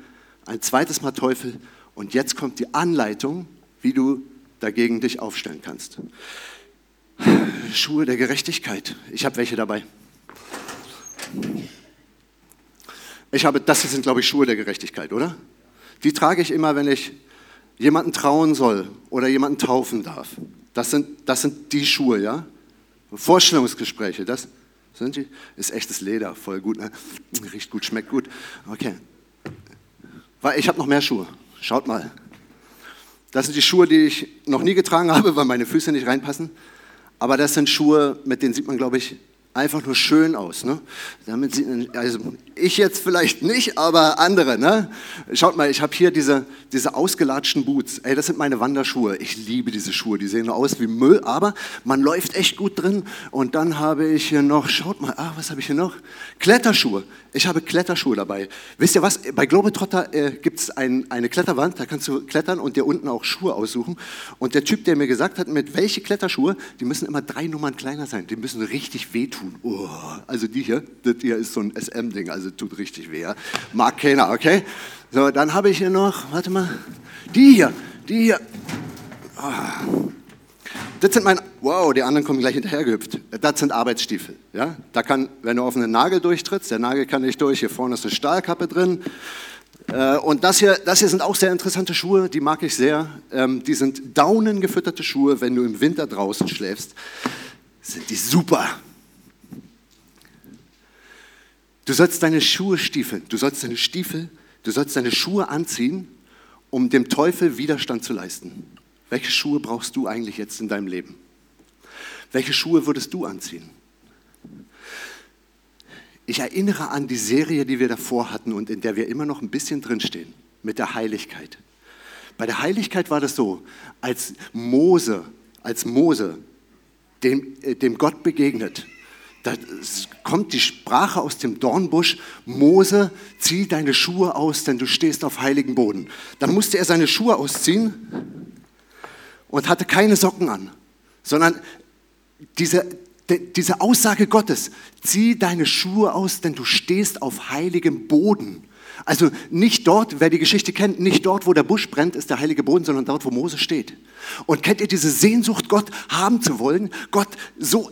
[0.45, 1.59] ein zweites Mal Teufel
[1.93, 3.47] und jetzt kommt die Anleitung,
[3.81, 4.23] wie du
[4.61, 5.99] dagegen dich aufstellen kannst.
[7.73, 8.95] Schuhe der Gerechtigkeit.
[9.11, 9.83] Ich habe welche dabei.
[13.31, 15.35] Ich habe, das sind, glaube ich, Schuhe der Gerechtigkeit, oder?
[16.03, 17.11] Die trage ich immer, wenn ich
[17.77, 20.29] jemanden trauen soll oder jemanden taufen darf.
[20.73, 22.45] Das sind, das sind die Schuhe, ja?
[23.13, 24.47] Vorstellungsgespräche, das
[24.93, 25.27] sind die.
[25.57, 26.91] Ist echtes Leder, voll gut, ne?
[27.53, 28.29] Riecht gut, schmeckt gut.
[28.67, 28.95] Okay.
[30.57, 31.27] Ich habe noch mehr Schuhe.
[31.61, 32.11] Schaut mal.
[33.31, 36.51] Das sind die Schuhe, die ich noch nie getragen habe, weil meine Füße nicht reinpassen.
[37.17, 39.15] Aber das sind Schuhe, mit denen sieht man, glaube ich,
[39.53, 40.63] einfach nur schön aus.
[40.63, 40.79] Ne?
[41.25, 42.19] Damit sieht, also
[42.55, 44.57] ich jetzt vielleicht nicht, aber andere.
[44.57, 44.89] Ne?
[45.33, 47.99] Schaut mal, ich habe hier diese, diese ausgelatschten Boots.
[47.99, 49.17] Ey, das sind meine Wanderschuhe.
[49.17, 50.17] Ich liebe diese Schuhe.
[50.17, 53.03] Die sehen aus wie Müll, aber man läuft echt gut drin.
[53.31, 55.95] Und dann habe ich hier noch, schaut mal, ah, was habe ich hier noch?
[56.39, 57.03] Kletterschuhe.
[57.33, 58.49] Ich habe Kletterschuhe dabei.
[58.77, 59.19] Wisst ihr was?
[59.33, 63.07] Bei Globetrotter äh, gibt es ein, eine Kletterwand, da kannst du klettern und dir unten
[63.07, 63.97] auch Schuhe aussuchen.
[64.37, 67.77] Und der Typ, der mir gesagt hat, mit welche Kletterschuhe, die müssen immer drei Nummern
[67.77, 68.27] kleiner sein.
[68.27, 69.40] Die müssen richtig wehtun.
[69.63, 69.87] Oh,
[70.27, 73.25] also die hier, das hier ist so ein SM-Ding, also tut richtig weh.
[73.73, 74.63] Mag keiner, okay?
[75.11, 76.69] So, dann habe ich hier noch, warte mal,
[77.35, 77.73] die hier,
[78.07, 78.39] die hier.
[79.37, 80.11] Oh.
[81.01, 83.19] Das sind meine, wow, die anderen kommen gleich hinterhergehüpft.
[83.41, 84.35] Das sind Arbeitsstiefel.
[84.53, 84.75] Ja?
[84.93, 87.95] Da kann, wenn du auf einen Nagel durchtrittst, der Nagel kann nicht durch, hier vorne
[87.95, 89.01] ist eine Stahlkappe drin.
[89.91, 93.09] Äh, und das hier, das hier sind auch sehr interessante Schuhe, die mag ich sehr.
[93.31, 96.93] Ähm, die sind daunengefütterte Schuhe, wenn du im Winter draußen schläfst.
[97.81, 98.67] Sind die super.
[101.85, 104.29] Du sollst deine Schuhe stiefeln, du sollst deine Stiefel,
[104.63, 106.07] du sollst deine Schuhe anziehen,
[106.69, 108.63] um dem Teufel Widerstand zu leisten.
[109.09, 111.15] Welche Schuhe brauchst du eigentlich jetzt in deinem Leben?
[112.31, 113.69] Welche Schuhe würdest du anziehen?
[116.25, 119.41] Ich erinnere an die Serie, die wir davor hatten und in der wir immer noch
[119.41, 121.57] ein bisschen drinstehen, mit der Heiligkeit.
[122.37, 123.63] Bei der Heiligkeit war das so,
[123.99, 125.25] als Mose,
[125.61, 126.37] als Mose
[127.23, 128.87] dem, äh, dem Gott begegnet,
[129.43, 129.53] da
[130.23, 135.41] kommt die Sprache aus dem Dornbusch, Mose, zieh deine Schuhe aus, denn du stehst auf
[135.41, 136.07] heiligen Boden.
[136.39, 137.93] Dann musste er seine Schuhe ausziehen
[139.49, 140.69] und hatte keine Socken an,
[141.23, 141.59] sondern
[142.59, 142.85] diese,
[143.55, 148.63] diese Aussage Gottes, zieh deine Schuhe aus, denn du stehst auf heiligem Boden.
[149.05, 152.39] Also nicht dort, wer die Geschichte kennt, nicht dort, wo der Busch brennt, ist der
[152.39, 153.97] heilige Boden, sondern dort, wo Mose steht.
[154.45, 157.91] Und kennt ihr diese Sehnsucht, Gott haben zu wollen, Gott so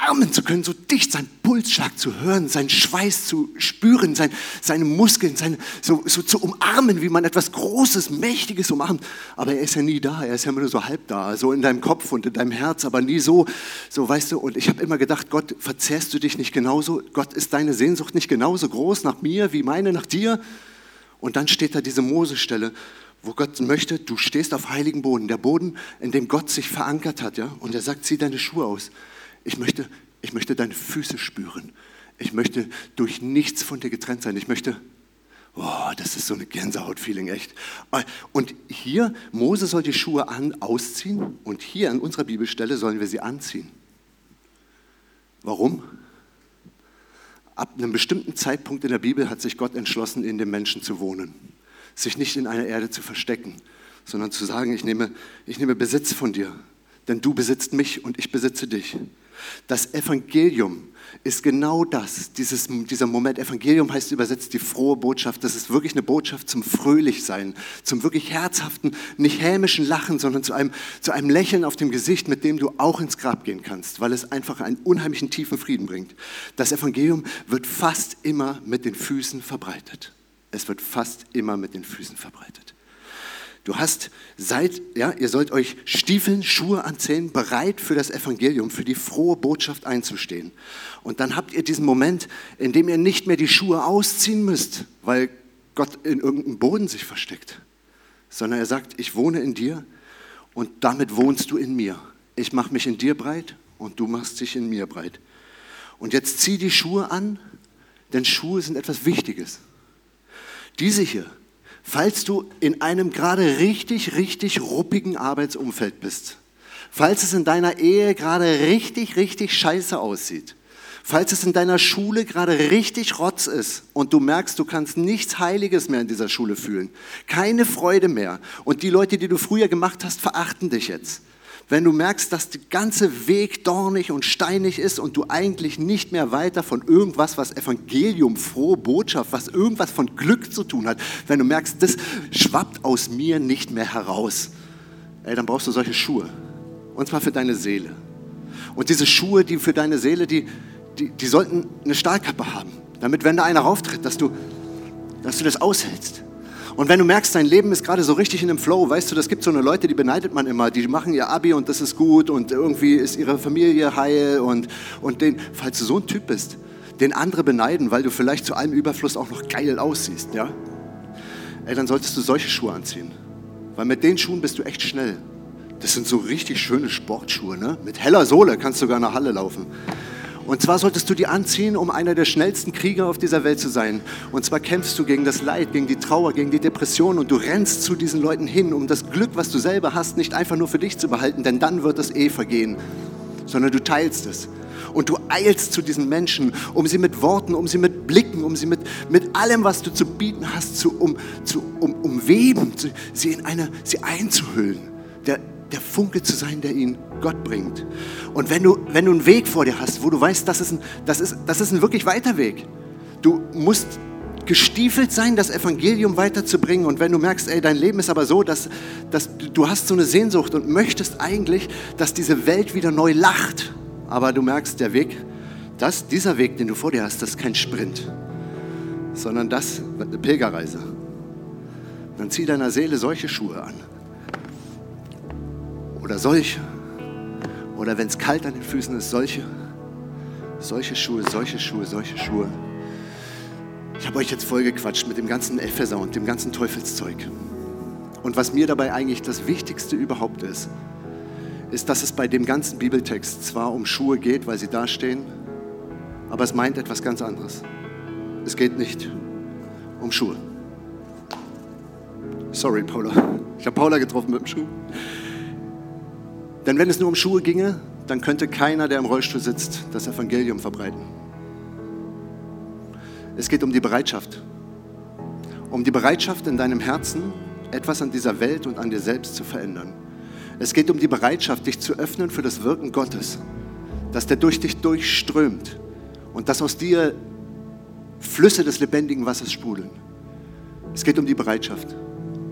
[0.00, 4.84] umarmen zu können, so dicht sein Pulsschlag zu hören, seinen Schweiß zu spüren, sein, seine
[4.84, 9.04] Muskeln sein, so, so zu umarmen, wie man etwas Großes, Mächtiges umarmt.
[9.36, 11.52] Aber er ist ja nie da, er ist ja immer nur so halb da, so
[11.52, 13.46] in deinem Kopf und in deinem Herz, aber nie so,
[13.88, 14.38] so weißt du.
[14.38, 17.02] Und ich habe immer gedacht, Gott, verzehrst du dich nicht genauso?
[17.12, 20.40] Gott, ist deine Sehnsucht nicht genauso groß nach mir wie meine nach dir?
[21.20, 22.72] Und dann steht da diese Mosestelle,
[23.22, 27.20] wo Gott möchte, du stehst auf heiligen Boden, der Boden, in dem Gott sich verankert
[27.20, 27.50] hat, ja?
[27.60, 28.90] Und er sagt, zieh deine Schuhe aus.
[29.50, 29.88] Ich möchte,
[30.22, 31.72] ich möchte deine Füße spüren.
[32.18, 34.36] Ich möchte durch nichts von dir getrennt sein.
[34.36, 34.80] Ich möchte,
[35.56, 37.52] oh, das ist so eine Gänsehaut-Feeling, echt.
[38.30, 43.08] Und hier, Mose soll die Schuhe an, ausziehen und hier an unserer Bibelstelle sollen wir
[43.08, 43.68] sie anziehen.
[45.42, 45.82] Warum?
[47.56, 51.00] Ab einem bestimmten Zeitpunkt in der Bibel hat sich Gott entschlossen, in dem Menschen zu
[51.00, 51.34] wohnen.
[51.96, 53.56] Sich nicht in einer Erde zu verstecken,
[54.04, 55.10] sondern zu sagen, ich nehme,
[55.44, 56.54] ich nehme Besitz von dir,
[57.08, 58.96] denn du besitzt mich und ich besitze dich.
[59.66, 60.88] Das Evangelium
[61.24, 63.38] ist genau das, dieses, dieser Moment.
[63.38, 65.44] Evangelium heißt übersetzt die frohe Botschaft.
[65.44, 70.52] Das ist wirklich eine Botschaft zum Fröhlichsein, zum wirklich herzhaften, nicht hämischen Lachen, sondern zu
[70.52, 74.00] einem, zu einem Lächeln auf dem Gesicht, mit dem du auch ins Grab gehen kannst,
[74.00, 76.14] weil es einfach einen unheimlichen tiefen Frieden bringt.
[76.56, 80.12] Das Evangelium wird fast immer mit den Füßen verbreitet.
[80.52, 82.74] Es wird fast immer mit den Füßen verbreitet.
[83.64, 88.84] Du hast seid, ja, ihr sollt euch Stiefeln, Schuhe anziehen, bereit für das Evangelium, für
[88.84, 90.50] die frohe Botschaft einzustehen.
[91.02, 94.86] Und dann habt ihr diesen Moment, in dem ihr nicht mehr die Schuhe ausziehen müsst,
[95.02, 95.28] weil
[95.74, 97.60] Gott in irgendeinem Boden sich versteckt,
[98.30, 99.84] sondern er sagt, ich wohne in dir
[100.54, 102.00] und damit wohnst du in mir.
[102.36, 105.20] Ich mache mich in dir breit und du machst dich in mir breit.
[105.98, 107.38] Und jetzt zieh die Schuhe an,
[108.14, 109.60] denn Schuhe sind etwas Wichtiges.
[110.78, 111.30] Diese hier,
[111.82, 116.36] falls du in einem gerade richtig, richtig ruppigen Arbeitsumfeld bist,
[116.90, 120.56] falls es in deiner Ehe gerade richtig, richtig scheiße aussieht,
[121.02, 125.38] falls es in deiner Schule gerade richtig Rotz ist und du merkst, du kannst nichts
[125.38, 126.90] Heiliges mehr in dieser Schule fühlen,
[127.26, 131.22] keine Freude mehr und die Leute, die du früher gemacht hast, verachten dich jetzt
[131.70, 136.10] wenn du merkst, dass der ganze Weg dornig und steinig ist und du eigentlich nicht
[136.10, 140.98] mehr weiter von irgendwas, was Evangelium, frohe Botschaft, was irgendwas von Glück zu tun hat,
[141.28, 141.96] wenn du merkst, das
[142.32, 144.50] schwappt aus mir nicht mehr heraus,
[145.22, 146.28] ey, dann brauchst du solche Schuhe.
[146.96, 147.94] Und zwar für deine Seele.
[148.74, 150.48] Und diese Schuhe, die für deine Seele, die,
[150.98, 154.32] die, die sollten eine Stahlkappe haben, damit, wenn da einer rauftritt, dass du,
[155.22, 156.24] dass du das aushältst.
[156.76, 159.14] Und wenn du merkst, dein Leben ist gerade so richtig in dem Flow, weißt du,
[159.14, 161.80] das gibt so eine Leute, die beneidet man immer, die machen ihr Abi und das
[161.80, 164.68] ist gut und irgendwie ist ihre Familie heil und,
[165.00, 166.56] und den, falls du so ein Typ bist,
[167.00, 170.50] den andere beneiden, weil du vielleicht zu allem Überfluss auch noch geil aussiehst, ja?
[171.66, 173.10] Ey, dann solltest du solche Schuhe anziehen.
[173.76, 175.16] Weil mit den Schuhen bist du echt schnell.
[175.80, 177.78] Das sind so richtig schöne Sportschuhe, ne?
[177.84, 179.66] Mit heller Sohle kannst du sogar nach Halle laufen.
[180.50, 183.68] Und zwar solltest du die anziehen, um einer der schnellsten Krieger auf dieser Welt zu
[183.68, 184.00] sein.
[184.32, 187.36] Und zwar kämpfst du gegen das Leid, gegen die Trauer, gegen die Depression und du
[187.36, 190.66] rennst zu diesen Leuten hin, um das Glück, was du selber hast, nicht einfach nur
[190.66, 192.78] für dich zu behalten, denn dann wird es eh vergehen,
[193.46, 194.48] sondern du teilst es.
[194.92, 198.56] Und du eilst zu diesen Menschen, um sie mit Worten, um sie mit Blicken, um
[198.56, 202.72] sie mit, mit allem, was du zu bieten hast, zu, um, zu, um, umweben,
[203.12, 204.80] sie in eine, sie einzuhüllen.
[205.26, 205.38] Der,
[205.72, 207.86] der Funke zu sein, der ihn Gott bringt.
[208.34, 210.72] Und wenn du, wenn du einen Weg vor dir hast, wo du weißt, das ist,
[210.72, 212.66] ein, das, ist, das ist ein wirklich weiter Weg,
[213.22, 213.86] du musst
[214.46, 216.86] gestiefelt sein, das Evangelium weiterzubringen.
[216.86, 218.68] Und wenn du merkst, ey, dein Leben ist aber so, dass,
[219.10, 223.72] dass du hast so eine Sehnsucht und möchtest eigentlich, dass diese Welt wieder neu lacht,
[224.08, 225.16] aber du merkst, der Weg,
[225.78, 228.10] das, dieser Weg, den du vor dir hast, das ist kein Sprint,
[229.14, 230.80] sondern das eine Pilgerreise.
[232.18, 233.74] Dann zieh deiner Seele solche Schuhe an
[236.02, 236.60] oder solche.
[237.76, 239.42] Oder wenn es kalt an den Füßen ist, solche.
[240.58, 242.46] Solche Schuhe, solche Schuhe, solche Schuhe.
[243.98, 247.16] Ich habe euch jetzt vollgequatscht mit dem ganzen Epheser und dem ganzen Teufelszeug.
[248.22, 250.68] Und was mir dabei eigentlich das Wichtigste überhaupt ist,
[251.70, 255.24] ist, dass es bei dem ganzen Bibeltext zwar um Schuhe geht, weil sie da stehen,
[256.28, 257.62] aber es meint etwas ganz anderes.
[258.44, 259.10] Es geht nicht
[260.00, 260.36] um Schuhe.
[262.52, 263.10] Sorry, Paula.
[263.58, 264.66] Ich habe Paula getroffen mit dem Schuh.
[266.66, 270.06] Denn wenn es nur um Schuhe ginge, dann könnte keiner, der im Rollstuhl sitzt, das
[270.06, 271.00] Evangelium verbreiten.
[273.36, 274.42] Es geht um die Bereitschaft.
[275.70, 277.32] Um die Bereitschaft in deinem Herzen,
[277.70, 279.92] etwas an dieser Welt und an dir selbst zu verändern.
[280.58, 283.38] Es geht um die Bereitschaft, dich zu öffnen für das Wirken Gottes,
[284.12, 285.78] dass der durch dich durchströmt
[286.34, 287.14] und dass aus dir
[288.18, 289.90] Flüsse des lebendigen Wassers sprudeln.
[290.92, 291.96] Es geht um die Bereitschaft,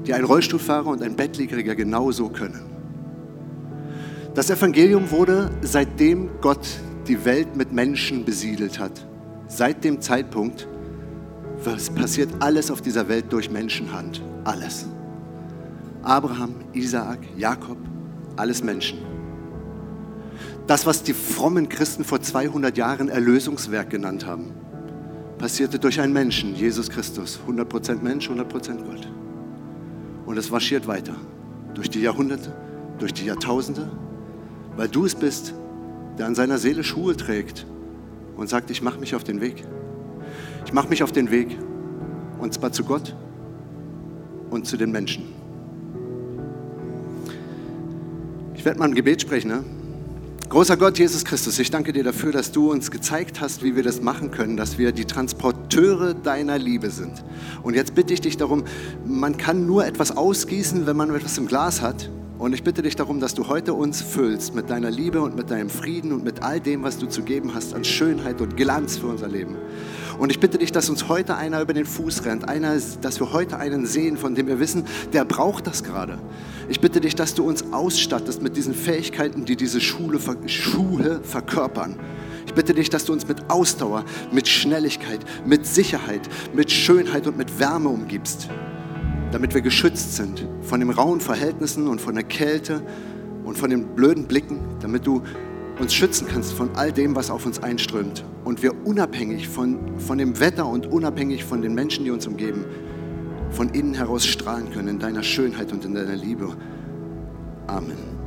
[0.06, 2.77] die ein Rollstuhlfahrer und ein Bettlägeriger genauso können.
[4.34, 6.66] Das Evangelium wurde, seitdem Gott
[7.08, 9.06] die Welt mit Menschen besiedelt hat,
[9.48, 10.68] seit dem Zeitpunkt,
[11.64, 14.22] was passiert alles auf dieser Welt durch Menschenhand.
[14.44, 14.86] Alles.
[16.02, 17.78] Abraham, Isaak, Jakob,
[18.36, 18.98] alles Menschen.
[20.66, 24.52] Das, was die frommen Christen vor 200 Jahren Erlösungswerk genannt haben,
[25.38, 27.40] passierte durch einen Menschen, Jesus Christus.
[27.48, 29.08] 100% Mensch, 100% Gott.
[30.26, 31.14] Und es marschiert weiter.
[31.74, 32.54] Durch die Jahrhunderte,
[32.98, 33.90] durch die Jahrtausende,
[34.78, 35.54] weil du es bist,
[36.18, 37.66] der an seiner Seele Schuhe trägt
[38.36, 39.64] und sagt, ich mache mich auf den Weg.
[40.64, 41.58] Ich mache mich auf den Weg.
[42.38, 43.16] Und zwar zu Gott
[44.50, 45.24] und zu den Menschen.
[48.54, 49.48] Ich werde mal ein Gebet sprechen.
[49.48, 49.64] Ne?
[50.48, 53.82] Großer Gott, Jesus Christus, ich danke dir dafür, dass du uns gezeigt hast, wie wir
[53.82, 57.24] das machen können, dass wir die Transporteure deiner Liebe sind.
[57.64, 58.62] Und jetzt bitte ich dich darum,
[59.04, 62.08] man kann nur etwas ausgießen, wenn man etwas im Glas hat.
[62.38, 65.50] Und ich bitte dich darum, dass du heute uns füllst mit deiner Liebe und mit
[65.50, 68.96] deinem Frieden und mit all dem, was du zu geben hast an Schönheit und Glanz
[68.96, 69.56] für unser Leben.
[70.20, 73.32] Und ich bitte dich, dass uns heute einer über den Fuß rennt, einer, dass wir
[73.32, 76.20] heute einen sehen, von dem wir wissen, der braucht das gerade.
[76.68, 81.96] Ich bitte dich, dass du uns ausstattest mit diesen Fähigkeiten, die diese Schule, Schuhe verkörpern.
[82.46, 86.22] Ich bitte dich, dass du uns mit Ausdauer, mit Schnelligkeit, mit Sicherheit,
[86.54, 88.48] mit Schönheit und mit Wärme umgibst
[89.32, 92.82] damit wir geschützt sind von den rauen Verhältnissen und von der Kälte
[93.44, 95.22] und von den blöden Blicken, damit du
[95.78, 100.18] uns schützen kannst von all dem, was auf uns einströmt und wir unabhängig von, von
[100.18, 102.64] dem Wetter und unabhängig von den Menschen, die uns umgeben,
[103.50, 106.56] von innen heraus strahlen können in deiner Schönheit und in deiner Liebe.
[107.66, 108.17] Amen.